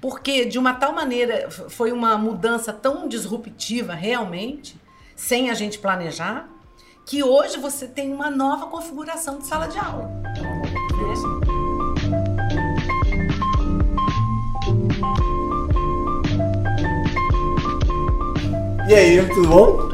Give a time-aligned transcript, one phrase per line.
[0.00, 4.76] Porque de uma tal maneira foi uma mudança tão disruptiva realmente,
[5.14, 6.48] sem a gente planejar,
[7.04, 10.10] que hoje você tem uma nova configuração de sala de aula.
[18.88, 19.89] E aí, tudo bom?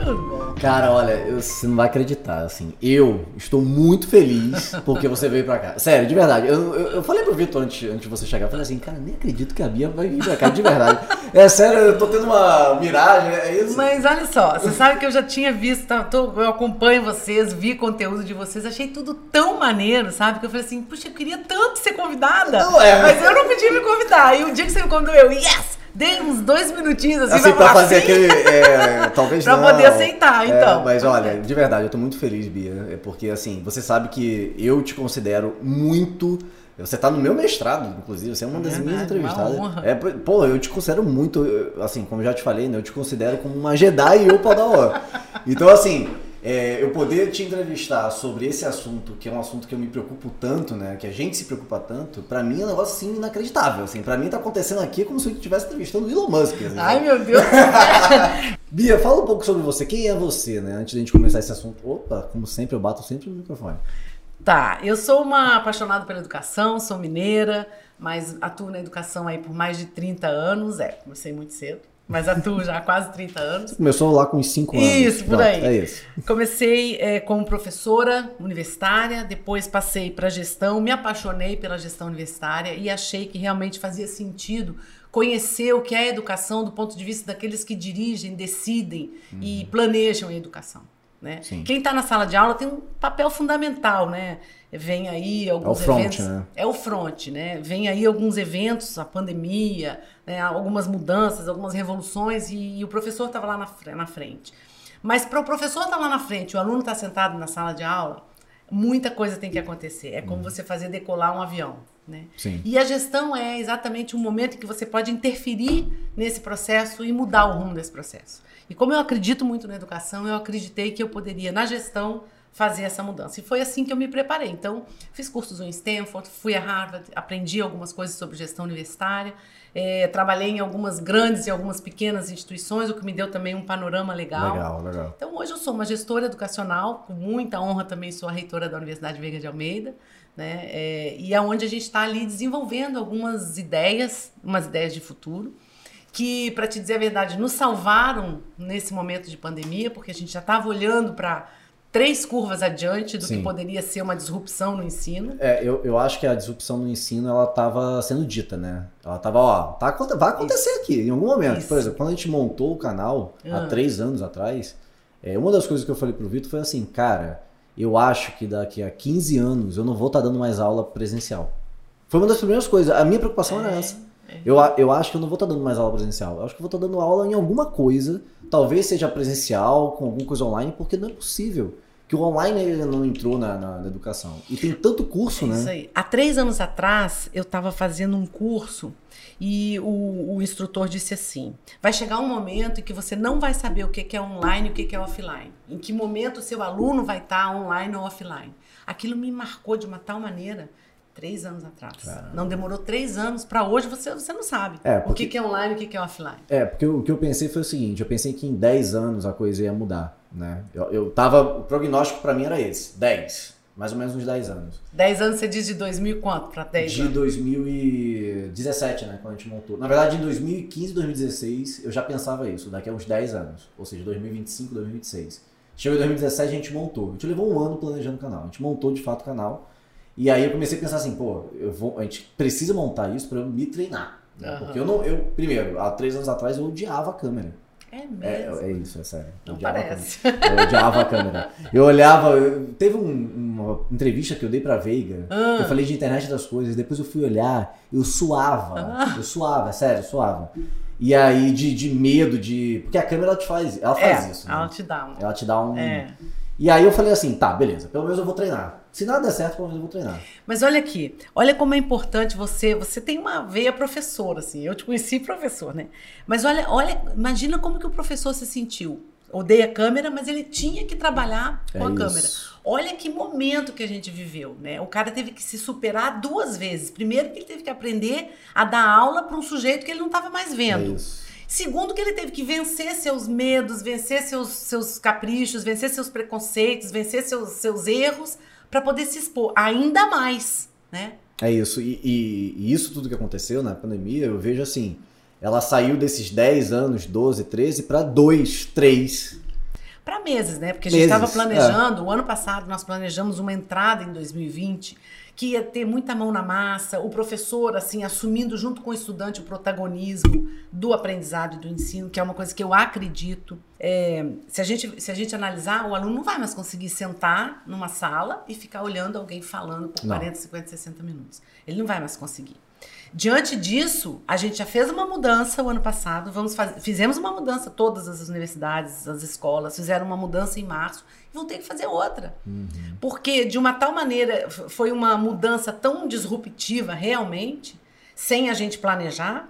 [0.61, 2.73] Cara, olha, eu, você não vai acreditar, assim.
[2.83, 5.79] Eu estou muito feliz porque você veio pra cá.
[5.79, 6.47] Sério, de verdade.
[6.49, 8.97] Eu, eu, eu falei pro Vitor antes, antes de você chegar, eu falei assim, cara,
[8.99, 10.99] nem acredito que a Bia vai vir pra cá, de verdade.
[11.35, 13.77] É sério, eu tô tendo uma miragem, é isso?
[13.77, 17.53] Mas olha só, você sabe que eu já tinha visto, tá, tô- eu acompanho vocês,
[17.53, 20.41] vi conteúdo de vocês, achei tudo tão maneiro, sabe?
[20.41, 22.59] Que eu falei assim, puxa, eu queria tanto ser convidada.
[22.65, 23.03] Não, é.
[23.03, 24.41] Mas eu não podia me convidar.
[24.41, 25.76] E o dia que você me convidou, eu, yes!
[25.97, 28.05] Dei uns dois minutinhos assim, Assim, pra fazer assim.
[28.05, 28.27] aquele.
[28.27, 29.65] É, talvez Pra não.
[29.71, 30.85] poder aceitar, É, então.
[30.85, 32.89] mas olha, de verdade, eu tô muito feliz, Bia.
[32.93, 36.39] É porque, assim, você sabe que eu te considero muito.
[36.79, 39.59] Você tá no meu mestrado, inclusive, você é uma das Verdade, minhas entrevistadas.
[39.83, 41.47] É, pô, eu te considero muito,
[41.81, 42.77] assim, como eu já te falei, né?
[42.77, 44.93] Eu te considero como uma Jedi e eu Padawan.
[45.47, 46.09] Então, assim,
[46.49, 49.89] é, eu poder te entrevistar sobre esse assunto, que é um assunto que eu me
[49.89, 50.95] preocupo tanto, né?
[50.95, 53.83] Que a gente se preocupa tanto, pra mim é um negócio, assim, inacreditável.
[53.83, 56.55] Assim, pra mim tá acontecendo aqui como se eu estivesse entrevistando o Elon Musk.
[56.55, 57.43] assim, Ai, meu Deus.
[58.71, 59.85] Bia, fala um pouco sobre você.
[59.85, 60.75] Quem é você, né?
[60.75, 61.79] Antes da gente começar esse assunto.
[61.83, 63.79] Opa, como sempre, eu bato sempre no microfone.
[64.45, 67.67] Tá, eu sou uma apaixonada pela educação, sou mineira,
[67.99, 70.79] mas atuo na educação aí por mais de 30 anos.
[70.79, 73.73] É, comecei muito cedo, mas atuo já há quase 30 anos.
[73.73, 74.89] Começou lá com uns 5 anos.
[74.89, 75.65] Isso, por Pronto, aí.
[75.65, 76.05] É isso.
[76.27, 82.89] Comecei é, como professora universitária, depois passei para gestão, me apaixonei pela gestão universitária e
[82.89, 84.77] achei que realmente fazia sentido
[85.11, 89.67] conhecer o que é a educação do ponto de vista daqueles que dirigem, decidem e
[89.71, 90.83] planejam a educação.
[91.21, 91.41] Né?
[91.51, 91.65] Uhum.
[91.65, 94.39] Quem está na sala de aula tem um papel fundamental, né?
[94.77, 96.19] Vem aí alguns É o front, eventos.
[96.27, 96.47] né?
[96.55, 97.61] É o front, né?
[97.61, 100.41] Vem aí alguns eventos, a pandemia, né?
[100.41, 104.53] algumas mudanças, algumas revoluções, e, e o professor estava lá na, na frente.
[105.03, 107.85] Mas para o professor estar lá na frente, o aluno está sentado na sala de
[107.85, 108.25] aula,
[108.71, 110.15] muita coisa tem que acontecer.
[110.15, 111.77] É como você fazer decolar um avião.
[112.07, 112.27] Né?
[112.37, 112.61] Sim.
[112.65, 117.13] E a gestão é exatamente um momento em que você pode interferir nesse processo e
[117.13, 118.43] mudar o rumo desse processo.
[118.71, 122.25] E como eu acredito muito na educação, eu acreditei que eu poderia, na gestão,
[122.57, 123.39] fazer essa mudança.
[123.39, 124.49] E foi assim que eu me preparei.
[124.49, 129.35] Então, fiz cursos em Stanford, fui a Harvard, aprendi algumas coisas sobre gestão universitária,
[129.75, 133.61] eh, trabalhei em algumas grandes e algumas pequenas instituições, o que me deu também um
[133.61, 134.55] panorama legal.
[134.55, 135.13] Legal, legal.
[135.15, 138.79] Então, hoje eu sou uma gestora educacional, com muita honra também sou a reitora da
[138.79, 139.95] Universidade Veiga de Almeida,
[140.35, 140.63] né?
[140.71, 145.55] É, e é onde a gente está ali desenvolvendo algumas ideias, umas ideias de futuro,
[146.11, 150.33] que, para te dizer a verdade, nos salvaram nesse momento de pandemia, porque a gente
[150.33, 151.51] já estava olhando para
[151.97, 153.39] três curvas adiante do Sim.
[153.39, 155.35] que poderia ser uma disrupção no ensino.
[155.39, 158.87] É, eu, eu acho que a disrupção no ensino, ela tava sendo dita, né?
[159.05, 161.59] Ela tava, ó, tá, vai acontecer aqui, em algum momento.
[161.59, 161.69] Isso.
[161.69, 163.67] Por exemplo, quando a gente montou o canal, há Ah.
[163.67, 164.77] três anos atrás,
[165.23, 167.43] é, uma das coisas que eu falei pro Vitor foi assim, cara,
[167.79, 171.51] eu acho que daqui a 15 anos eu não vou estar dando mais aula presencial.
[172.09, 172.95] Foi uma das primeiras coisas.
[172.95, 173.97] A minha preocupação era essa.
[174.45, 176.37] Eu, a- eu acho que eu não vou estar dando mais aula presencial.
[176.39, 178.21] Eu acho que eu vou estar dando aula em alguma coisa.
[178.51, 181.75] Talvez seja presencial, com alguma coisa online, porque não é possível.
[182.09, 184.41] Que o online não entrou na, na- na educação.
[184.49, 185.59] E tem tanto curso, É né?
[185.59, 185.91] Isso aí.
[185.95, 188.93] Há três anos atrás, eu estava fazendo um curso
[189.41, 193.53] e o, o instrutor disse assim: vai chegar um momento em que você não vai
[193.55, 195.53] saber o que que é online e o que que é offline.
[195.69, 198.55] Em que momento o seu aluno vai estar online ou offline.
[198.87, 200.71] Aquilo me marcou de uma tal maneira.
[201.17, 201.97] Três anos atrás.
[202.35, 205.39] Não demorou três anos para hoje você, você não sabe É, o porque- que, que
[205.39, 206.37] é online e o que, que é offline.
[206.49, 209.25] É, porque o que eu pensei foi o seguinte, eu pensei que em 10 anos
[209.25, 210.63] a coisa ia mudar, né?
[210.75, 214.51] Eu, eu tava, o prognóstico pra mim era esse, 10, mais ou menos uns 10
[214.51, 214.79] anos.
[214.93, 217.15] Dez anos você diz de 2000 e quanto para dez De anos?
[217.15, 219.79] 2017, né, quando a gente montou.
[219.79, 223.85] Na verdade, em 2015, 2016, eu já pensava isso, daqui a uns 10 anos, ou
[223.87, 225.41] seja, 2025, 2026.
[225.79, 227.09] Chegou em 2017, a gente montou.
[227.09, 228.43] A gente levou um ano planejando o canal.
[228.43, 229.71] A gente montou de fato o canal.
[230.17, 233.29] E aí eu comecei a pensar assim, pô, eu vou, a gente precisa montar isso
[233.29, 234.19] pra eu me treinar.
[234.41, 234.57] né?
[234.59, 237.53] Porque eu não, eu, primeiro, há três anos atrás eu odiava a câmera.
[237.93, 238.07] É É,
[238.51, 238.61] mesmo.
[238.61, 239.27] é isso, é sério.
[239.47, 240.19] Eu Não odiava a parece.
[240.21, 240.47] câmera.
[240.57, 241.51] Eu odiava a câmera.
[241.73, 242.29] Eu olhava.
[242.31, 245.27] eu- teve um- uma entrevista que eu dei pra Veiga.
[245.31, 245.59] Ah.
[245.61, 246.77] Eu falei de internet das coisas.
[246.77, 247.79] Depois eu fui olhar.
[247.93, 248.75] Eu suava.
[248.81, 249.15] Ah.
[249.17, 250.51] Eu suava, sério, eu suava.
[251.01, 252.81] E aí, de, de medo, de.
[252.85, 253.81] Porque a câmera ela te faz.
[253.83, 254.49] Ela faz é, isso.
[254.49, 254.55] né?
[254.55, 255.15] ela te dá um.
[255.23, 255.79] Ela te dá um.
[255.79, 256.09] É.
[256.59, 257.89] E aí eu falei assim: tá, beleza.
[257.89, 258.83] Pelo menos eu vou treinar.
[258.97, 260.19] Se nada der certo, pelo menos eu vou treinar.
[260.47, 262.75] Mas olha aqui, olha como é importante você.
[262.75, 264.67] Você tem uma veia professora, assim.
[264.67, 265.89] Eu te conheci professor, né?
[266.27, 269.05] Mas olha, olha, imagina como que o professor se sentiu.
[269.31, 271.95] odeia câmera, mas ele tinha que trabalhar com É a isso.
[271.95, 272.29] câmera.
[272.65, 274.81] Olha que momento que a gente viveu, né?
[274.81, 276.91] O cara teve que se superar duas vezes.
[276.91, 280.07] Primeiro que ele teve que aprender a dar aula para um sujeito que ele não
[280.07, 280.95] estava mais É vendo.
[280.95, 281.27] isso.
[281.47, 286.91] Segundo, que ele teve que vencer seus medos, vencer seus, seus caprichos, vencer seus preconceitos,
[286.91, 288.39] vencer seus, seus erros,
[288.71, 291.15] para poder se expor ainda mais, né?
[291.41, 291.81] É isso.
[291.81, 294.97] E, e- e isso tudo que aconteceu na pandemia, eu vejo assim,
[295.41, 299.39] ela saiu desses 10 anos, 12, 13, para 2, 3.
[300.05, 300.73] Para meses, né?
[300.73, 304.97] Porque a gente estava planejando, o ano passado nós planejamos uma entrada em 2020
[305.37, 309.41] que ia ter muita mão na massa, o professor, assim, assumindo junto com o estudante
[309.41, 313.59] o protagonismo do aprendizado e do ensino, que é uma coisa que eu acredito.
[313.79, 317.63] É, se, a gente, se a gente analisar, o aluno não vai mais conseguir sentar
[317.67, 320.17] numa sala e ficar olhando alguém falando por Não.
[320.17, 321.43] 40, 50, 60 minutos.
[321.67, 322.57] Ele não vai mais conseguir.
[323.13, 326.83] Diante disso, a gente já fez uma mudança o ano passado, vamos faz...
[326.83, 331.47] fizemos uma mudança, todas as universidades, as escolas fizeram uma mudança em março e vão
[331.47, 332.37] ter que fazer outra.
[333.01, 337.81] Porque de uma tal maneira foi uma mudança tão disruptiva realmente,
[338.15, 339.49] sem a gente planejar,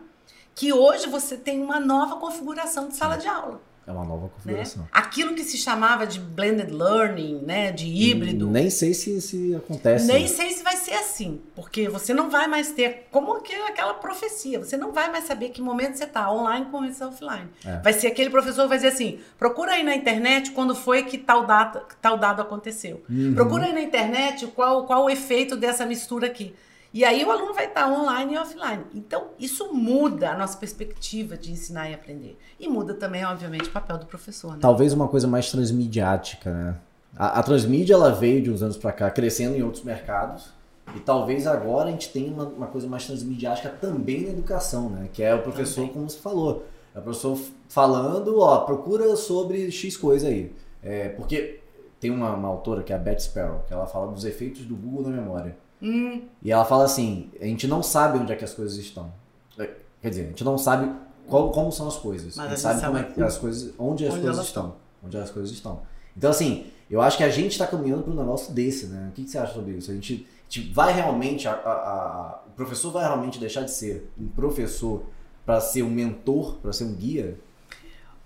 [0.54, 3.60] que hoje você tem uma nova configuração de sala de aula.
[3.86, 4.30] É uma nova Né?
[4.34, 4.88] configuração.
[4.92, 10.06] Aquilo que se chamava de blended learning, né, de híbrido, Nem sei se, se acontece.
[10.06, 13.94] nem sei se vai ser assim, porque você não vai mais ter, como que aquela
[13.94, 17.48] profecia, você não vai mais saber que momento você está, online, momento você offline.
[17.64, 17.78] É.
[17.80, 21.16] Vai ser aquele professor que vai dizer assim, procura aí na internet quando foi que
[21.16, 23.02] tal, data, tal dado aconteceu.
[23.08, 23.34] Uhum.
[23.34, 26.54] Procura aí na internet qual, qual o efeito dessa mistura aqui.
[26.96, 28.86] E aí o aluno vai estar online e offline.
[28.94, 32.38] Então, isso muda a nossa perspectiva de ensinar e aprender.
[32.58, 34.60] E muda também, obviamente, o papel do professor, né?
[34.62, 36.76] Talvez uma coisa mais transmediática, né?
[37.14, 40.48] A, a transmídia ela veio de uns anos pra cá crescendo em outros mercados
[40.96, 45.10] e talvez agora a gente tenha uma, uma coisa mais transmediática também na educação, né?
[45.12, 45.92] Que é o professor, Também.
[45.92, 46.64] como você falou,
[46.94, 47.38] é o professor
[47.68, 50.50] falando, ó, procura sobre X coisa aí.
[50.82, 51.60] É, porque
[52.00, 54.74] tem uma, uma autora que é a Beth Sparrow, que ela fala dos efeitos do
[54.74, 55.65] Google na memória.
[55.82, 59.12] Hum, E ela fala assim: a gente não sabe onde é que as coisas estão.
[59.58, 59.70] É,
[60.00, 60.90] Quer dizer, a gente não sabe
[61.28, 62.36] qual- como são as coisas.
[62.36, 64.36] Mas a gente sabe gente como é sabe que as coisas, onde as onde coisas
[64.36, 64.74] elas estão.
[65.04, 65.82] Onde as coisas estão.
[66.16, 69.08] Então, assim, eu acho que a gente está caminhando para um negócio desse, né?
[69.10, 69.90] O que, que você acha sobre isso?
[69.90, 71.46] A gente, a gente vai realmente.
[71.48, 75.02] A- a- o professor vai realmente deixar de ser um professor
[75.44, 77.38] para ser um mentor, para ser um guia?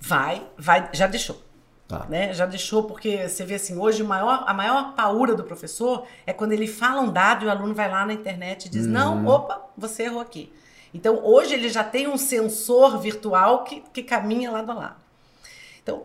[0.00, 1.36] vai, vai, já deixou.
[1.90, 2.06] Tá.
[2.08, 2.32] né?
[2.32, 6.52] Já deixou, porque você vê assim, hoje maior, a maior paura do professor é quando
[6.52, 8.92] ele fala um dado e o aluno vai lá na internet e diz, Uhum.
[8.92, 10.52] não, opa, você errou aqui.
[10.94, 14.96] Então, hoje ele já tem um sensor virtual que, que caminha lado a lado.
[15.82, 16.04] Então,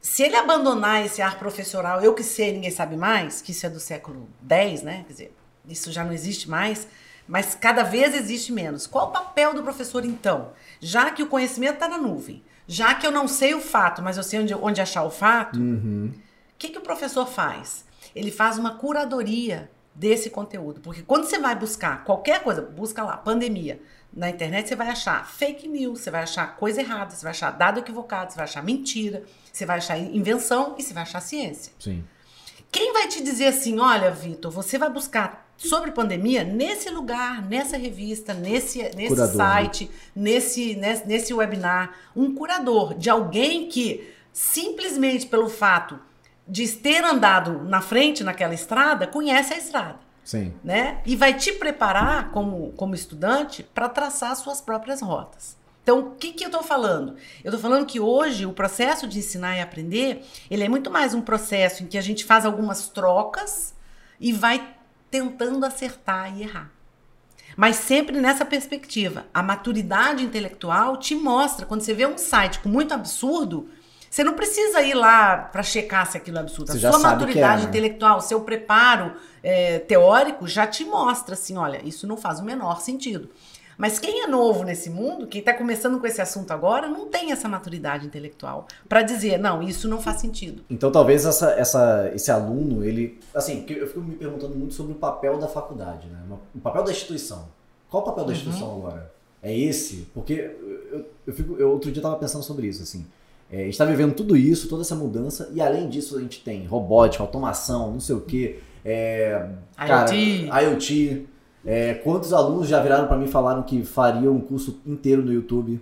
[0.00, 3.70] se ele abandonar esse ar professoral, eu que sei, ninguém sabe mais, que isso é
[3.70, 5.04] do século X, né?
[5.06, 6.86] Quer dizer, isso já não existe mais,
[7.26, 8.86] mas cada vez existe menos.
[8.86, 10.50] Qual o papel do professor, então?
[10.80, 14.16] Já que o conhecimento está na nuvem, já que eu não sei o fato, mas
[14.16, 16.10] eu sei onde, onde achar o fato, Uhum.
[16.14, 17.84] o que, que o professor faz?
[18.14, 20.80] Ele faz uma curadoria desse conteúdo.
[20.80, 23.80] Porque quando você vai buscar qualquer coisa, busca lá, pandemia,
[24.12, 27.50] na internet você vai achar fake news, você vai achar coisa errada, você vai achar
[27.50, 31.72] dado equivocado, você vai achar mentira, você vai achar invenção e você vai achar ciência.
[31.78, 32.04] Sim.
[32.70, 37.76] Quem vai te dizer assim, olha, Vitor, você vai buscar sobre pandemia nesse lugar, nessa
[37.76, 39.44] revista, nesse, nesse Curador, né?
[39.44, 45.98] site, nesse, nesse, nesse webinar, um curador de alguém que simplesmente pelo fato
[46.46, 50.52] de ter andado na frente naquela estrada, conhece a estrada, Sim.
[50.62, 51.00] né?
[51.06, 55.56] E vai te preparar como, como estudante para traçar suas próprias rotas.
[55.82, 57.14] Então, o que, que eu estou falando?
[57.42, 61.14] Eu estou falando que hoje o processo de ensinar e aprender, ele é muito mais
[61.14, 63.74] um processo em que a gente faz algumas trocas
[64.18, 64.73] e vai
[65.14, 66.72] tentando acertar e errar.
[67.56, 69.26] Mas sempre nessa perspectiva.
[69.32, 73.68] A maturidade intelectual te mostra, quando você vê um site com muito absurdo,
[74.10, 76.72] você não precisa ir lá para checar se aquilo é absurdo.
[76.72, 77.68] Você a sua que é, maturidade né?
[77.68, 82.80] intelectual, seu preparo é, teórico já te mostra assim, olha, isso não faz o menor
[82.80, 83.30] sentido.
[83.76, 87.32] Mas quem é novo nesse mundo, quem está começando com esse assunto agora, não tem
[87.32, 90.62] essa maturidade intelectual para dizer, não, isso não faz sentido.
[90.70, 93.18] Então talvez essa, essa, esse aluno, ele.
[93.34, 96.18] Assim, eu fico me perguntando muito sobre o papel da faculdade, né?
[96.54, 97.48] O papel da instituição.
[97.90, 98.36] Qual o papel da Uhum.
[98.36, 99.12] instituição agora?
[99.42, 100.06] É esse?
[100.14, 100.50] Porque
[100.90, 101.56] eu, eu fico.
[101.58, 103.04] Eu, outro dia estava pensando sobre isso, assim.
[103.52, 106.42] É, a gente está vivendo tudo isso, toda essa mudança, e além disso a gente
[106.42, 108.58] tem robótica, automação, não sei o quê.
[108.84, 111.26] É, cara, IoT.
[111.64, 115.32] É, quantos alunos já viraram para mim e falaram que fariam um curso inteiro no
[115.32, 115.80] YouTube?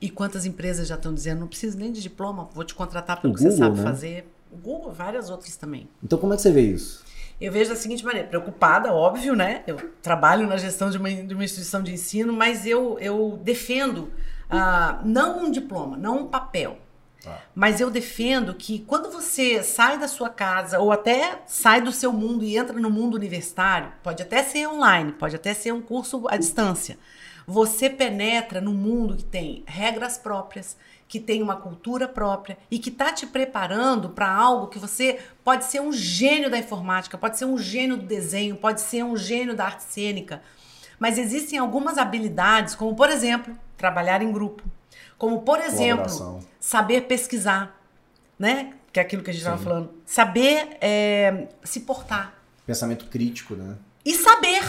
[0.00, 3.32] E quantas empresas já estão dizendo, não preciso nem de diploma, vou te contratar pelo
[3.32, 3.82] O que você Google, sabe né?
[3.82, 4.28] fazer.
[4.50, 5.88] O Google, várias outras também.
[6.02, 7.04] Então como é que você vê isso?
[7.40, 9.62] Eu vejo da seguinte maneira, preocupada, óbvio, né?
[9.66, 14.10] Eu trabalho na gestão de uma, de uma instituição de ensino, mas eu, eu defendo
[14.50, 16.78] ah, não um diploma, não um papel.
[17.28, 17.42] Tá.
[17.54, 22.12] Mas eu defendo que quando você sai da sua casa ou até sai do seu
[22.12, 26.26] mundo e entra no mundo universitário, pode até ser online, pode até ser um curso
[26.28, 26.98] à distância,
[27.46, 30.76] você penetra no mundo que tem regras próprias,
[31.08, 35.64] que tem uma cultura própria e que está te preparando para algo que você pode
[35.64, 39.56] ser um gênio da informática, pode ser um gênio do desenho, pode ser um gênio
[39.56, 40.42] da arte cênica.
[40.98, 44.62] Mas existem algumas habilidades, como por exemplo, trabalhar em grupo,
[45.18, 47.76] como, por exemplo, saber pesquisar,
[48.38, 48.72] né?
[48.92, 49.90] Que é aquilo que a gente estava falando.
[50.06, 52.34] Saber é, se portar.
[52.64, 53.76] Pensamento crítico, né?
[54.04, 54.62] E saber.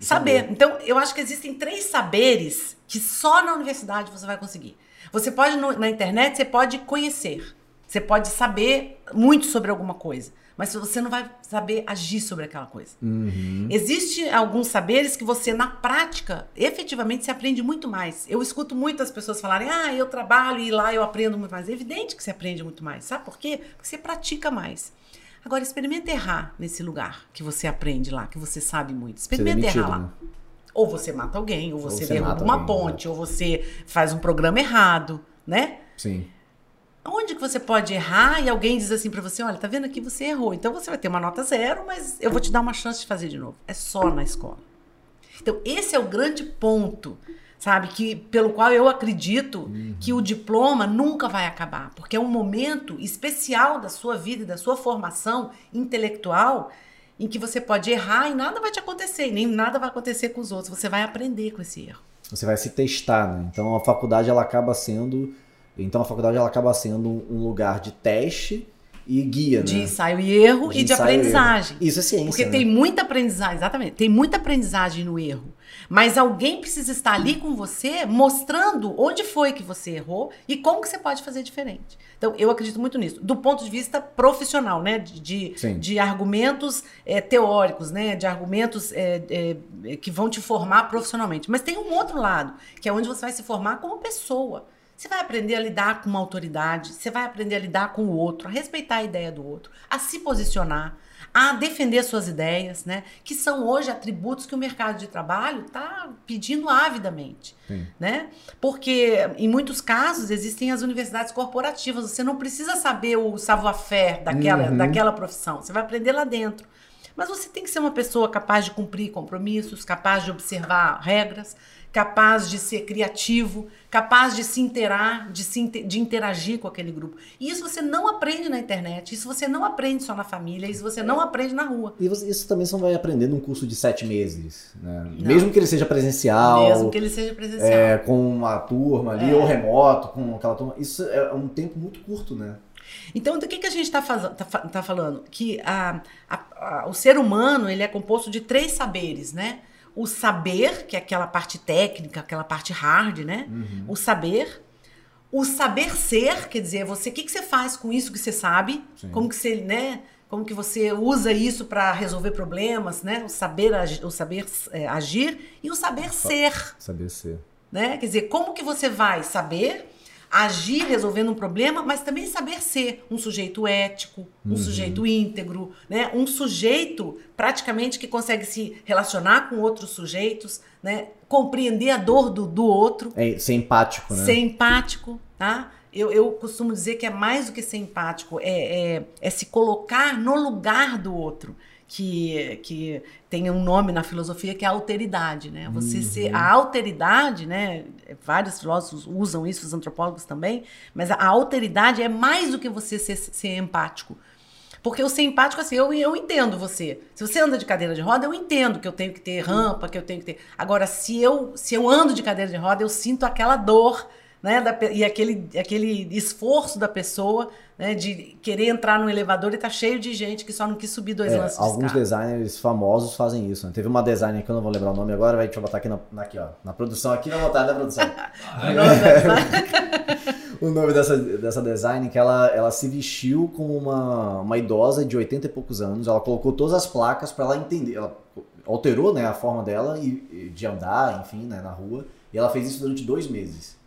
[0.00, 0.40] E saber.
[0.40, 0.50] saber.
[0.50, 4.76] Então, eu acho que existem três saberes que só na universidade você vai conseguir.
[5.12, 7.54] Você pode, na internet, você pode conhecer.
[7.88, 12.66] Você pode saber muito sobre alguma coisa mas você não vai saber agir sobre aquela
[12.66, 12.96] coisa.
[13.00, 13.68] Uhum.
[13.70, 18.26] Existem alguns saberes que você, na prática, efetivamente se aprende muito mais.
[18.28, 21.68] Eu escuto muitas pessoas falarem, ah, eu trabalho e lá eu aprendo muito mais.
[21.68, 23.04] É evidente que você aprende muito mais.
[23.04, 23.60] Sabe por quê?
[23.76, 24.92] Porque você pratica mais.
[25.44, 29.18] Agora, experimenta errar nesse lugar que você aprende lá, que você sabe muito.
[29.18, 29.98] Experimenta errar lá.
[30.00, 30.08] Né?
[30.74, 33.10] Ou você mata alguém, ou você, ou você derruba uma alguém, ponte, né?
[33.12, 35.82] ou você faz um programa errado, né?
[35.96, 36.26] Sim.
[37.10, 40.00] Onde que você pode errar e alguém diz assim para você, olha, tá vendo aqui
[40.00, 42.72] você errou, então você vai ter uma nota zero, mas eu vou te dar uma
[42.72, 43.56] chance de fazer de novo.
[43.66, 44.58] É só na escola.
[45.40, 47.16] Então esse é o grande ponto,
[47.58, 49.94] sabe, que pelo qual eu acredito uhum.
[49.98, 54.56] que o diploma nunca vai acabar, porque é um momento especial da sua vida, da
[54.56, 56.70] sua formação intelectual,
[57.18, 60.40] em que você pode errar e nada vai te acontecer, nem nada vai acontecer com
[60.40, 60.76] os outros.
[60.76, 62.00] Você vai aprender com esse erro.
[62.30, 63.48] Você vai se testar, né?
[63.50, 65.34] Então a faculdade ela acaba sendo
[65.78, 68.66] então a faculdade ela acaba sendo um lugar de teste
[69.06, 69.82] e guia, de né?
[69.84, 71.78] ensaio e erro de e de aprendizagem.
[71.80, 72.26] Isso é ciência.
[72.26, 72.50] Porque né?
[72.50, 75.54] tem muita aprendizagem, exatamente, tem muita aprendizagem no erro.
[75.88, 80.82] Mas alguém precisa estar ali com você, mostrando onde foi que você errou e como
[80.82, 81.98] que você pode fazer diferente.
[82.18, 83.18] Então, eu acredito muito nisso.
[83.22, 84.98] Do ponto de vista profissional, né?
[84.98, 88.14] De, de, de argumentos é, teóricos, né?
[88.16, 91.50] De argumentos é, é, que vão te formar profissionalmente.
[91.50, 94.66] Mas tem um outro lado, que é onde você vai se formar como pessoa.
[94.98, 98.16] Você vai aprender a lidar com uma autoridade, você vai aprender a lidar com o
[98.16, 100.98] outro, a respeitar a ideia do outro, a se posicionar,
[101.32, 103.04] a defender suas ideias, né?
[103.22, 107.86] Que são hoje atributos que o mercado de trabalho está pedindo avidamente, Sim.
[108.00, 108.30] né?
[108.60, 112.10] Porque em muitos casos existem as universidades corporativas.
[112.10, 114.76] Você não precisa saber o savoir-faire daquela, uhum.
[114.76, 115.62] daquela profissão.
[115.62, 116.66] Você vai aprender lá dentro.
[117.14, 121.56] Mas você tem que ser uma pessoa capaz de cumprir compromissos, capaz de observar regras,
[121.98, 127.16] capaz de ser criativo, capaz de se interar, de, se, de interagir com aquele grupo.
[127.40, 130.80] E isso você não aprende na internet, isso você não aprende só na família, isso
[130.80, 131.96] você não aprende na rua.
[131.98, 135.10] E você, isso também você não vai aprender num curso de sete meses, né?
[135.18, 136.68] Mesmo que ele seja presencial.
[136.68, 137.68] Mesmo que ele seja presencial.
[137.68, 139.34] É, com uma turma ali, é.
[139.34, 140.76] ou remoto, com aquela turma.
[140.78, 142.58] Isso é um tempo muito curto, né?
[143.12, 145.24] Então, do que, que a gente está tá, tá falando?
[145.28, 146.00] Que a,
[146.30, 149.62] a, a, o ser humano ele é composto de três saberes, né?
[149.98, 153.48] O saber, que é aquela parte técnica, aquela parte hard, né?
[153.50, 153.84] Uhum.
[153.88, 154.62] O saber.
[155.32, 158.30] O saber ser, quer dizer, você, o que, que você faz com isso que você
[158.30, 158.84] sabe?
[158.96, 159.08] Sim.
[159.10, 160.02] Como que você, né?
[160.28, 163.24] Como que você usa isso para resolver problemas, né?
[163.24, 163.72] O saber,
[164.04, 166.76] o saber é, agir e o saber ser.
[166.78, 167.40] Saber ser.
[167.72, 167.96] Né?
[167.98, 169.90] Quer dizer, como que você vai saber
[170.30, 174.56] agir resolvendo um problema, mas também saber ser um sujeito ético, um uhum.
[174.56, 176.10] sujeito íntegro, né?
[176.14, 181.08] um sujeito praticamente que consegue se relacionar com outros sujeitos, né?
[181.28, 183.12] compreender a dor do, do outro.
[183.16, 184.24] É, ser empático, né?
[184.24, 185.72] Ser empático, tá?
[185.92, 189.46] Eu, eu costumo dizer que é mais do que ser empático, é, é, é se
[189.46, 191.56] colocar no lugar do outro
[191.88, 195.70] que, que tem um nome na filosofia que é a alteridade, né?
[195.72, 196.02] Você uhum.
[196.02, 197.86] ser a alteridade, né?
[198.22, 200.64] Vários filósofos usam isso, os antropólogos também,
[200.94, 204.18] mas a alteridade é mais do que você ser, ser empático.
[204.82, 207.00] Porque eu ser empático, assim, eu, eu entendo você.
[207.14, 209.88] Se você anda de cadeira de roda, eu entendo que eu tenho que ter rampa,
[209.88, 210.38] que eu tenho que ter.
[210.56, 214.06] Agora, se eu, se eu ando de cadeira de roda, eu sinto aquela dor
[214.42, 214.60] né?
[214.60, 219.70] Da, e aquele, aquele esforço da pessoa né, de querer entrar no elevador e tá
[219.70, 223.14] cheio de gente que só não quis subir dois é, lances Alguns de designers famosos
[223.14, 223.66] fazem isso.
[223.66, 223.72] Né?
[223.74, 225.78] Teve uma designer que eu não vou lembrar o nome agora, vai, deixa eu botar
[225.78, 228.04] aqui na, aqui, ó, na produção, aqui na botar na produção.
[230.60, 235.16] o nome dessa, dessa designer que ela, ela se vestiu como uma, uma idosa de
[235.16, 238.16] 80 e poucos anos, ela colocou todas as placas para ela entender, ela
[238.66, 242.68] alterou né, a forma dela e, de andar, enfim, né, na rua, e ela fez
[242.68, 243.77] isso durante dois meses.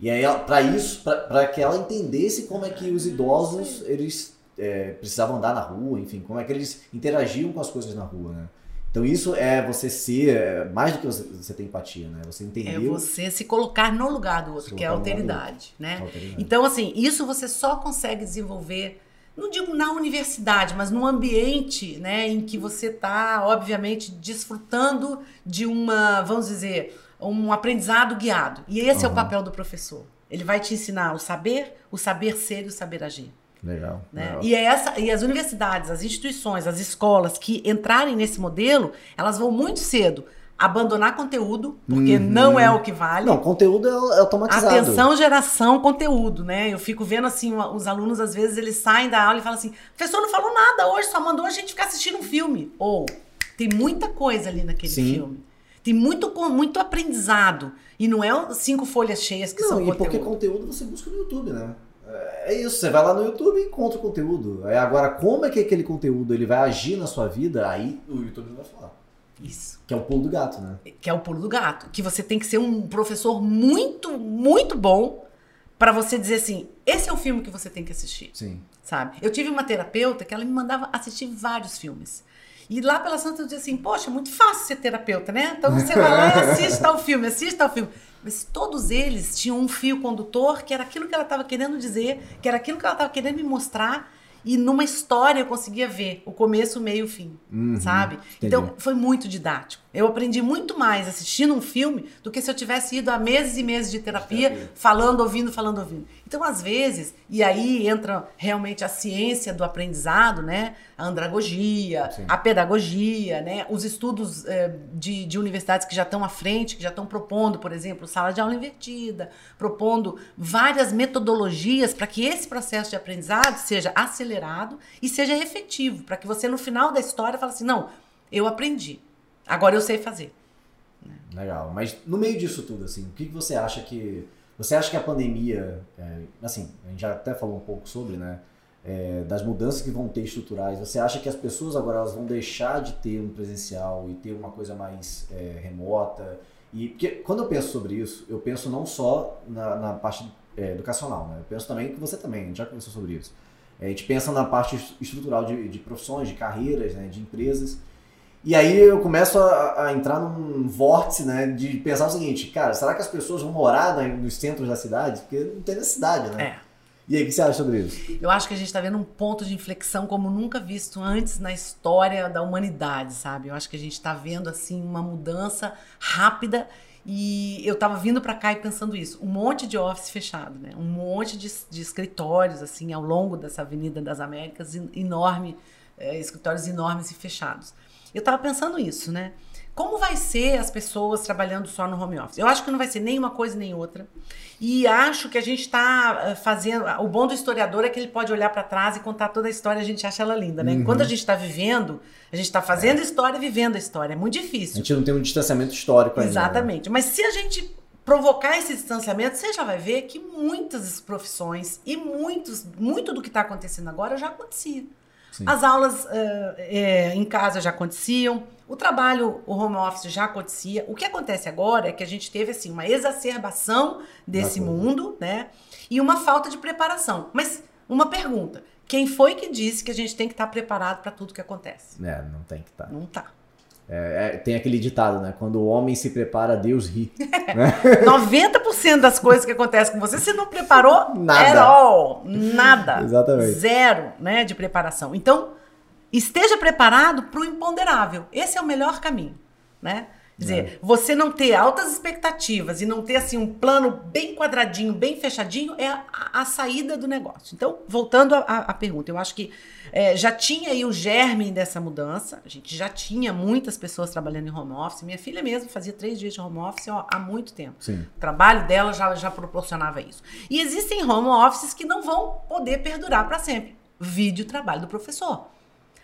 [0.00, 4.90] E aí, para isso, para que ela entendesse como é que os idosos eles é,
[4.92, 8.32] precisavam andar na rua, enfim, como é que eles interagiam com as coisas na rua,
[8.32, 8.48] né?
[8.90, 12.22] Então isso é você ser, é, mais do que você, você ter empatia, né?
[12.26, 12.74] Você entender.
[12.74, 15.98] É você se colocar no lugar do outro, que é a alteridade, né?
[16.00, 16.36] Alteridade.
[16.38, 19.00] Então, assim, isso você só consegue desenvolver,
[19.36, 25.66] não digo na universidade, mas num ambiente, né, em que você está, obviamente, desfrutando de
[25.66, 28.62] uma, vamos dizer, um aprendizado guiado.
[28.68, 29.10] E esse uhum.
[29.10, 30.04] é o papel do professor.
[30.30, 33.32] Ele vai te ensinar o saber, o saber ser e o saber agir.
[33.62, 34.26] Legal, né?
[34.26, 34.42] legal.
[34.42, 39.38] E, é essa, e as universidades, as instituições, as escolas que entrarem nesse modelo, elas
[39.38, 40.24] vão muito cedo
[40.58, 42.30] abandonar conteúdo, porque uhum.
[42.30, 43.26] não é o que vale.
[43.26, 44.74] Não, conteúdo é automatizado.
[44.74, 46.72] Atenção, geração, conteúdo, né?
[46.72, 49.72] Eu fico vendo assim, os alunos às vezes eles saem da aula e falam assim:
[49.96, 52.72] professor não falou nada hoje, só mandou a gente ficar assistindo um filme.
[52.76, 53.06] Ou
[53.56, 55.14] tem muita coisa ali naquele Sim.
[55.14, 55.47] filme.
[55.88, 57.72] Tem muito, muito aprendizado.
[57.98, 59.96] E não é cinco folhas cheias que não, são e conteúdo.
[59.96, 61.74] porque conteúdo você busca no YouTube, né?
[62.44, 64.68] É isso, você vai lá no YouTube e encontra o conteúdo.
[64.68, 68.16] É, agora, como é que aquele conteúdo ele vai agir na sua vida, aí o
[68.16, 68.94] YouTube vai falar.
[69.42, 69.80] Isso.
[69.86, 70.78] Que é o pulo do gato, né?
[71.00, 71.88] Que é o pulo do gato.
[71.90, 75.24] Que você tem que ser um professor muito, muito bom
[75.78, 78.28] para você dizer assim: esse é o filme que você tem que assistir.
[78.34, 78.60] Sim.
[78.82, 79.16] Sabe?
[79.22, 82.24] Eu tive uma terapeuta que ela me mandava assistir vários filmes.
[82.68, 85.56] E lá pela Santa eu dizia assim: poxa, muito fácil ser terapeuta, né?
[85.58, 87.88] Então você vai lá e assiste tal filme, assiste tal filme.
[88.22, 92.20] Mas todos eles tinham um fio condutor que era aquilo que ela estava querendo dizer,
[92.42, 94.12] que era aquilo que ela estava querendo me mostrar.
[94.44, 98.14] E numa história eu conseguia ver o começo, o meio e o fim, uhum, sabe?
[98.14, 98.46] Entendi.
[98.46, 99.82] Então foi muito didático.
[99.98, 103.56] Eu aprendi muito mais assistindo um filme do que se eu tivesse ido a meses
[103.56, 106.06] e meses de terapia, falando, ouvindo, falando, ouvindo.
[106.24, 110.76] Então, às vezes, e aí entra realmente a ciência do aprendizado, né?
[110.96, 112.26] A andragogia, Sim.
[112.28, 113.66] a pedagogia, né?
[113.68, 117.58] Os estudos eh, de, de universidades que já estão à frente, que já estão propondo,
[117.58, 123.56] por exemplo, sala de aula invertida, propondo várias metodologias para que esse processo de aprendizado
[123.56, 127.88] seja acelerado e seja efetivo, para que você, no final da história, fale assim: não,
[128.30, 129.00] eu aprendi,
[129.48, 130.32] agora eu sei fazer.
[131.34, 131.72] Legal.
[131.74, 134.26] Mas no meio disso tudo, assim, o que você acha que
[134.58, 138.16] você acha que a pandemia, é, assim, a gente já até falou um pouco sobre,
[138.16, 138.40] né?
[138.84, 142.24] É, das mudanças que vão ter estruturais, você acha que as pessoas agora elas vão
[142.24, 146.40] deixar de ter um presencial e ter uma coisa mais é, remota?
[146.72, 150.72] E porque quando eu penso sobre isso, eu penso não só na, na parte é,
[150.72, 151.36] educacional, né?
[151.38, 153.32] Eu penso também que você também, a gente já conversou sobre isso.
[153.80, 157.78] A gente pensa na parte estrutural de, de profissões, de carreiras, né, de empresas.
[158.44, 162.72] E aí eu começo a, a, entrar num vórtice, né, de pensar o seguinte, cara,
[162.72, 165.20] será que as pessoas vão morar né, nos centros da cidade?
[165.22, 166.42] Porque não tem necessidade, né?
[166.64, 166.68] É.
[167.08, 168.18] E aí, o que você acha sobre isso?
[168.20, 171.38] Eu acho que a gente está vendo um ponto de inflexão como nunca visto antes
[171.38, 173.48] na história da humanidade, sabe?
[173.48, 176.68] Eu acho que a gente está vendo, assim, uma mudança rápida
[177.06, 179.18] e eu estava vindo para cá e pensando isso.
[179.22, 180.72] Um monte de office fechado, né?
[180.76, 185.56] Um monte de, de escritórios, assim, ao longo dessa Avenida das Américas, enorme,
[185.96, 187.72] é, escritórios enormes e fechados.
[188.14, 189.32] Eu estava pensando isso, né?
[189.78, 192.38] Como vai ser as pessoas trabalhando só no home office?
[192.38, 194.08] Eu acho que não vai ser nem uma coisa nem outra.
[194.60, 196.84] E acho que a gente está eh, fazendo.
[197.00, 199.50] O bom do historiador é que ele pode olhar para trás e contar toda a
[199.50, 200.72] história, a gente acha ela linda, né?
[200.72, 200.84] Uhum.
[200.84, 202.00] Quando a gente está vivendo,
[202.32, 203.02] a gente está fazendo é.
[203.02, 204.14] história e vivendo a história.
[204.14, 204.74] É muito difícil.
[204.74, 206.32] A gente não tem um distanciamento histórico ainda.
[206.32, 206.40] Né?
[206.40, 206.88] Exatamente.
[206.88, 206.92] Né?
[206.92, 207.72] Mas se a gente
[208.04, 213.28] provocar esse distanciamento, você já vai ver que muitas profissões e muitos, muito do que
[213.28, 214.82] está acontecendo agora já acontecia.
[215.32, 215.44] Sim.
[215.46, 216.08] As aulas uh,
[216.58, 220.84] é, em casa já aconteciam, o trabalho, o home office já acontecia.
[220.88, 225.48] O que acontece agora é que a gente teve assim uma exacerbação desse mundo, né?
[225.90, 227.30] E uma falta de preparação.
[227.32, 231.10] Mas uma pergunta: quem foi que disse que a gente tem que estar preparado para
[231.10, 232.04] tudo que acontece?
[232.04, 232.92] É, não tem que estar.
[232.92, 233.32] Não tá.
[233.90, 235.32] É, é, tem aquele ditado, né?
[235.38, 237.10] Quando o homem se prepara, Deus ri.
[237.18, 237.72] né?
[238.04, 241.62] 90% das coisas que acontecem com você, você não preparou nada.
[241.62, 243.00] All, nada.
[243.04, 243.52] Exatamente.
[243.52, 245.14] Zero né, de preparação.
[245.14, 245.52] Então,
[246.12, 248.26] esteja preparado para o imponderável.
[248.30, 249.38] Esse é o melhor caminho,
[249.80, 250.08] né?
[250.38, 250.78] Quer dizer, é.
[250.80, 255.74] você não ter altas expectativas e não ter assim um plano bem quadradinho, bem fechadinho,
[255.76, 257.56] é a, a saída do negócio.
[257.56, 259.50] Então, voltando à pergunta, eu acho que
[259.90, 264.46] é, já tinha aí o germe dessa mudança, a gente já tinha muitas pessoas trabalhando
[264.46, 265.02] em home office.
[265.02, 267.74] Minha filha mesmo fazia três dias de home office ó, há muito tempo.
[267.80, 268.06] Sim.
[268.16, 270.22] O trabalho dela já, já proporcionava isso.
[270.48, 273.76] E existem home offices que não vão poder perdurar para sempre.
[273.98, 275.48] Vídeo trabalho do professor.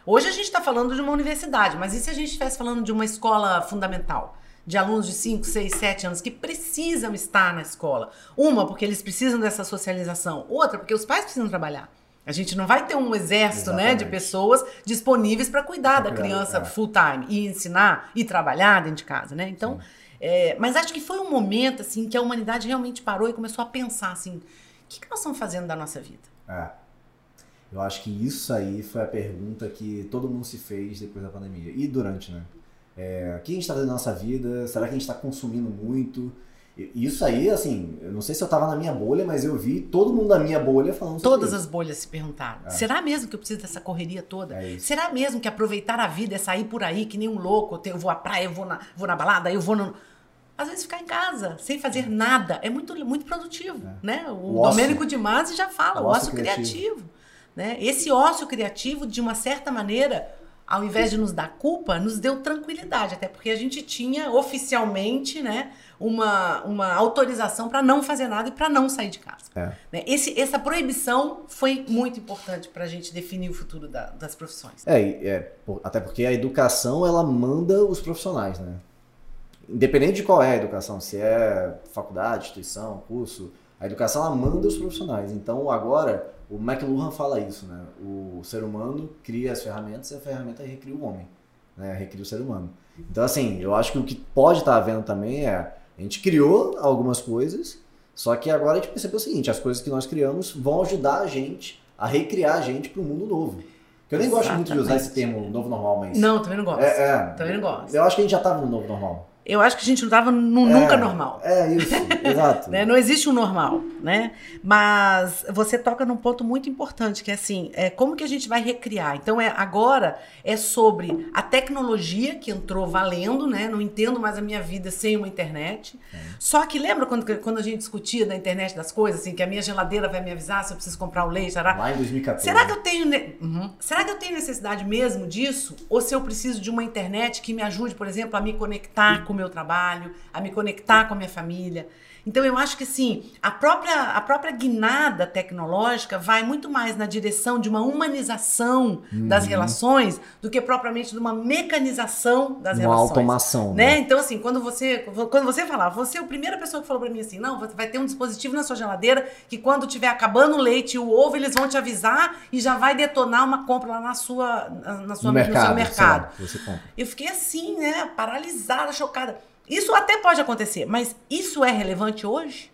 [0.07, 2.83] Hoje a gente está falando de uma universidade, mas e se a gente estivesse falando
[2.83, 4.37] de uma escola fundamental?
[4.67, 8.11] De alunos de 5, 6, 7 anos que precisam estar na escola.
[8.37, 10.47] Uma, porque eles precisam dessa socialização.
[10.49, 11.91] Outra, porque os pais precisam trabalhar.
[12.27, 16.17] A gente não vai ter um exército né, de pessoas disponíveis para cuidar pra da
[16.17, 16.65] criança é.
[16.65, 19.49] full time e ensinar e trabalhar dentro de casa, né?
[19.49, 19.79] Então,
[20.21, 23.63] é, mas acho que foi um momento assim que a humanidade realmente parou e começou
[23.63, 24.43] a pensar assim, o
[24.89, 26.23] que, que nós estamos fazendo da nossa vida?
[26.49, 26.84] É.
[27.75, 31.31] Eu acho que isso aí foi a pergunta que todo mundo se fez depois da
[31.31, 31.73] pandemia.
[31.75, 32.43] E durante, né?
[32.97, 34.69] É, o que a gente está fazendo na nossa vida?
[34.69, 36.33] Será que a gente está consumindo muito?
[36.77, 39.81] Isso aí, assim, eu não sei se eu tava na minha bolha, mas eu vi
[39.81, 41.59] todo mundo da minha bolha falando sobre Todas isso.
[41.59, 42.67] as bolhas se perguntaram.
[42.67, 42.71] É.
[42.71, 44.57] Será mesmo que eu preciso dessa correria toda?
[44.57, 47.81] É Será mesmo que aproveitar a vida é sair por aí que nem um louco?
[47.85, 49.95] Eu vou à praia, eu vou na, vou na balada, eu vou no...
[50.59, 53.95] Às vezes ficar em casa, sem fazer nada, é muito, muito produtivo, é.
[54.07, 54.27] né?
[54.29, 56.71] O, o Domênico de Masi já fala, o, o ócio criativo.
[56.71, 57.11] criativo.
[57.55, 57.77] Né?
[57.81, 60.29] Esse ócio criativo, de uma certa maneira,
[60.67, 65.43] ao invés de nos dar culpa, nos deu tranquilidade, até porque a gente tinha oficialmente,
[65.43, 69.45] né, uma, uma autorização para não fazer nada e para não sair de casa.
[69.55, 69.73] É.
[69.93, 70.05] Né?
[70.07, 74.87] Esse, essa proibição foi muito importante para a gente definir o futuro da, das profissões.
[74.87, 78.75] É, é, até porque a educação ela manda os profissionais, né?
[79.67, 84.69] Independente de qual é a educação, se é faculdade, instituição, curso, a educação ela manda
[84.69, 85.33] os profissionais.
[85.33, 87.81] Então agora o McLuhan fala isso, né?
[88.01, 91.27] O ser humano cria as ferramentas e a ferramenta recria o homem,
[91.77, 91.95] né?
[91.95, 92.71] Recria o ser humano.
[92.99, 96.77] Então assim, eu acho que o que pode estar havendo também é a gente criou
[96.79, 97.79] algumas coisas,
[98.15, 101.21] só que agora a gente percebeu o seguinte: as coisas que nós criamos vão ajudar
[101.21, 103.63] a gente a recriar a gente para o mundo novo.
[104.11, 104.49] Eu nem Exatamente.
[104.49, 106.19] gosto muito de usar esse termo novo normal, mas.
[106.19, 106.83] Não, também não gosto.
[106.83, 107.95] É, é, também não gosto.
[107.95, 110.01] Eu acho que a gente já estava no novo normal eu acho que a gente
[110.01, 111.41] não estava no é, nunca normal.
[111.45, 112.71] É isso, exato.
[112.71, 112.87] né?
[112.87, 114.33] Não existe um normal, né?
[114.63, 118.49] Mas você toca num ponto muito importante, que é assim, é como que a gente
[118.49, 119.17] vai recriar?
[119.17, 123.69] Então, é, agora é sobre a tecnologia que entrou valendo, né?
[123.69, 126.01] Não entendo mais a minha vida sem uma internet.
[126.13, 126.17] É.
[126.39, 129.47] Só que lembra quando, quando a gente discutia da internet das coisas, assim, que a
[129.47, 131.53] minha geladeira vai me avisar se eu preciso comprar o leite?
[131.53, 131.75] Será?
[131.75, 132.43] Lá em 2014.
[132.43, 133.07] Será que eu tenho,
[133.43, 133.71] uhum.
[133.79, 135.77] será que eu tenho necessidade mesmo disso?
[135.91, 139.25] Ou se eu preciso de uma internet que me ajude, por exemplo, a me conectar
[139.25, 141.89] com o meu trabalho, a me conectar com a minha família.
[142.27, 147.07] Então eu acho que sim, a própria, a própria guinada tecnológica vai muito mais na
[147.07, 149.29] direção de uma humanização uhum.
[149.29, 152.85] das relações do que propriamente de uma mecanização das uma relações.
[152.85, 153.75] Uma automação.
[153.75, 153.87] Né?
[153.87, 153.99] né?
[153.99, 154.99] Então, assim, quando você,
[155.31, 157.75] quando você falar, você é a primeira pessoa que falou para mim assim: não, você
[157.75, 161.11] vai ter um dispositivo na sua geladeira que quando tiver acabando o leite e o
[161.11, 164.69] ovo, eles vão te avisar e já vai detonar uma compra lá na sua,
[165.07, 166.23] na sua, no, mercado, no seu mercado.
[166.23, 169.39] Lá, eu fiquei assim, né, paralisada, chocada.
[169.69, 172.71] Isso até pode acontecer, mas isso é relevante hoje?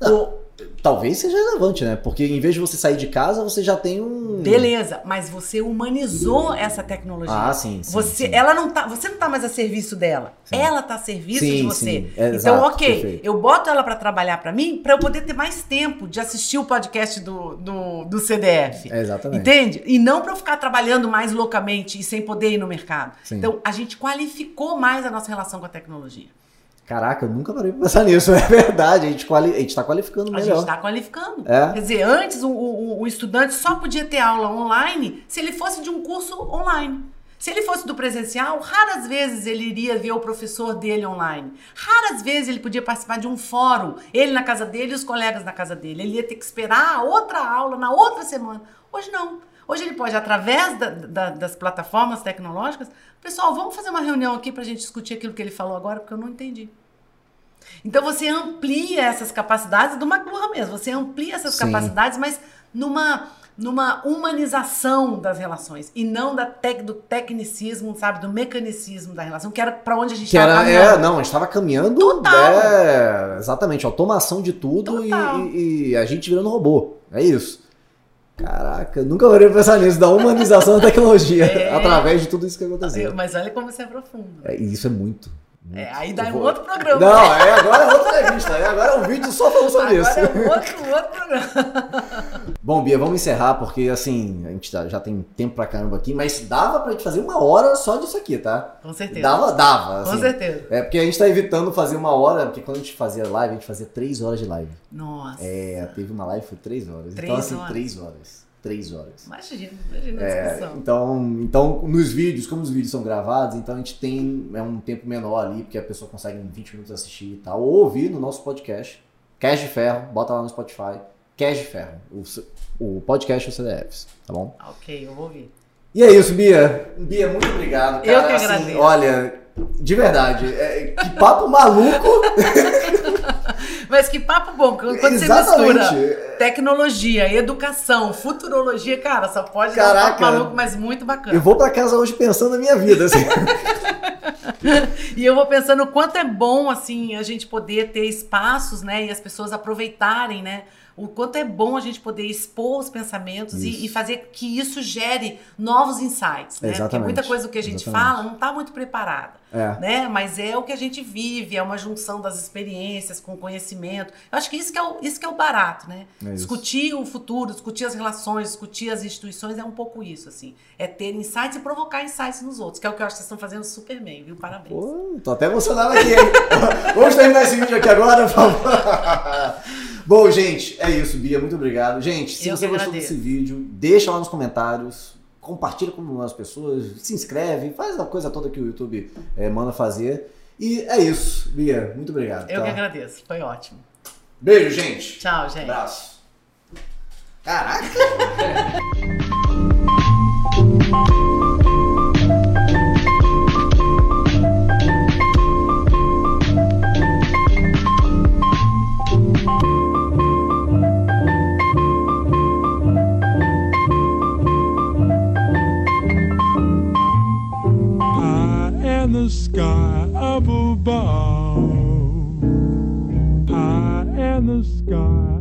[0.00, 0.44] Ou
[0.82, 1.96] Talvez seja relevante, né?
[1.96, 4.40] Porque em vez de você sair de casa, você já tem um.
[4.42, 7.34] Beleza, mas você humanizou essa tecnologia.
[7.34, 7.82] Ah, sim.
[7.82, 8.34] sim você, sim.
[8.34, 10.34] Ela não tá, você não tá mais a serviço dela.
[10.44, 10.56] Sim.
[10.56, 12.10] Ela tá a serviço de você.
[12.16, 13.24] É, então, exato, ok, perfeito.
[13.24, 16.58] eu boto ela para trabalhar para mim, para eu poder ter mais tempo de assistir
[16.58, 18.92] o podcast do, do, do CDF.
[18.92, 19.40] É, exatamente.
[19.40, 19.82] Entende?
[19.86, 23.16] E não para eu ficar trabalhando mais loucamente e sem poder ir no mercado.
[23.32, 26.28] Então, a gente qualificou mais a nossa relação com a tecnologia.
[26.86, 29.06] Caraca, eu nunca parei pra pensar nisso, é verdade.
[29.06, 30.52] A gente, quali a gente tá qualificando melhor.
[30.52, 31.42] A gente tá qualificando.
[31.46, 31.72] É.
[31.72, 35.82] Quer dizer, antes o, o, o, estudante só podia ter aula online se ele fosse
[35.82, 37.04] de um curso online.
[37.38, 41.52] Se ele fosse do presencial, raras vezes ele iria ver o professor dele online.
[41.74, 45.44] Raras vezes ele podia participar de um fórum, ele na casa dele e os colegas
[45.44, 46.02] na casa dele.
[46.02, 48.62] Ele ia ter que esperar outra aula na outra semana.
[48.90, 49.40] Hoje não.
[49.66, 52.88] Hoje ele pode, através da, da, das plataformas tecnológicas,
[53.20, 56.00] pessoal, vamos fazer uma reunião aqui para a gente discutir aquilo que ele falou agora,
[56.00, 56.68] porque eu não entendi.
[57.84, 61.66] Então você amplia essas capacidades do McLuhan mesmo, você amplia essas Sim.
[61.66, 62.38] capacidades, mas
[62.72, 69.22] numa numa humanização das relações e não da tec, do tecnicismo, sabe, do mecanicismo da
[69.22, 70.94] relação, que era para onde a gente estava caminhando.
[70.94, 72.00] É, não, a gente estava caminhando.
[72.00, 72.34] Total.
[72.34, 75.10] É, exatamente, automação de tudo e,
[75.52, 76.94] e, e, a gente virando robô.
[77.12, 77.63] É isso.
[78.36, 81.72] Caraca, nunca parei pra pensar nisso, da humanização da tecnologia, é...
[81.72, 83.14] através de tudo isso que aconteceu.
[83.14, 84.40] Mas olha como você é profundo.
[84.44, 85.30] É, isso é muito.
[85.72, 87.00] É, aí dá um outro programa.
[87.00, 87.48] Não, né?
[87.48, 88.52] é, agora é outra entrevista.
[88.52, 90.20] É, agora é um vídeo só falando sobre agora isso.
[90.20, 92.54] Agora é outro, outro programa.
[92.62, 96.12] Bom, Bia, vamos encerrar, porque assim, a gente tá, já tem tempo pra caramba aqui,
[96.12, 98.78] mas dava pra gente fazer uma hora só disso aqui, tá?
[98.82, 99.22] Com certeza.
[99.22, 100.00] Dava, dava.
[100.02, 100.66] Assim, Com certeza.
[100.70, 103.52] É porque a gente tá evitando fazer uma hora, porque quando a gente fazia live,
[103.52, 104.70] a gente fazia três horas de live.
[104.92, 105.42] Nossa.
[105.42, 107.14] É, teve uma live, foi três horas.
[107.14, 107.68] Três então, assim, horas.
[107.70, 109.26] três horas três horas.
[109.26, 110.76] Imagina, imagina a é, discussão.
[110.78, 114.80] Então, então, nos vídeos, como os vídeos são gravados, então a gente tem é um
[114.80, 118.08] tempo menor ali, porque a pessoa consegue em 20 minutos assistir e tal, ou ouvir
[118.08, 119.04] no nosso podcast,
[119.38, 120.98] Cash de Ferro, bota lá no Spotify,
[121.36, 122.22] Cash de Ferro, o,
[122.80, 124.56] o podcast do CDFs, tá bom?
[124.70, 125.52] Ok, eu vou ouvir.
[125.94, 126.90] E é isso, Bia.
[126.96, 128.02] Bia, muito obrigado.
[128.02, 128.10] Cara.
[128.10, 128.78] Eu que assim, agradeço.
[128.78, 129.34] Olha,
[129.78, 132.08] de verdade, é, que papo maluco.
[133.88, 135.24] Mas que papo bom, quando Exatamente.
[135.24, 141.04] você mistura tecnologia, educação, futurologia, cara, só pode Caraca, dar um papo maluco, mas muito
[141.04, 141.36] bacana.
[141.36, 143.24] Eu vou para casa hoje pensando na minha vida, assim.
[145.16, 149.06] e eu vou pensando o quanto é bom, assim, a gente poder ter espaços, né?
[149.06, 150.64] E as pessoas aproveitarem, né?
[150.96, 154.80] o quanto é bom a gente poder expor os pensamentos e, e, fazer que isso
[154.80, 156.70] gere novos insights, né?
[156.70, 156.90] Exatamente.
[156.90, 158.06] Porque muita coisa do que a gente Exatamente.
[158.06, 159.80] fala não está muito preparada, é.
[159.80, 160.08] né?
[160.08, 164.12] Mas é o que a gente vive, é uma junção das experiências com conhecimento.
[164.30, 166.06] Eu acho que isso que é o, isso que é o barato, né?
[166.24, 170.54] É discutir o futuro, discutir as relações, discutir as instituições é um pouco isso, assim.
[170.78, 173.18] É ter insights e provocar insights nos outros, que é o que eu acho que
[173.18, 174.36] vocês estão fazendo super bem, viu?
[174.36, 174.53] Parabéns.
[174.60, 176.18] Pô, tô até emocionado aqui, hein?
[176.94, 178.74] Vamos terminar esse vídeo aqui agora, por favor.
[180.06, 181.38] Bom, gente, é isso, Bia.
[181.38, 182.00] Muito obrigado.
[182.00, 187.00] Gente, se Eu você gostou desse vídeo, deixa lá nos comentários, compartilha com as pessoas,
[187.00, 190.30] se inscreve, faz a coisa toda que o YouTube é, manda fazer.
[190.58, 191.92] E é isso, Bia.
[191.96, 192.50] Muito obrigado.
[192.50, 192.66] Eu tá?
[192.66, 193.22] que agradeço.
[193.26, 193.80] Foi ótimo.
[194.40, 195.18] Beijo, gente.
[195.18, 195.70] Tchau, gente.
[195.70, 196.14] Abraço.
[197.42, 197.84] Caraca!
[219.24, 220.84] the sky up above,
[223.48, 224.04] high
[224.36, 225.33] in the sky.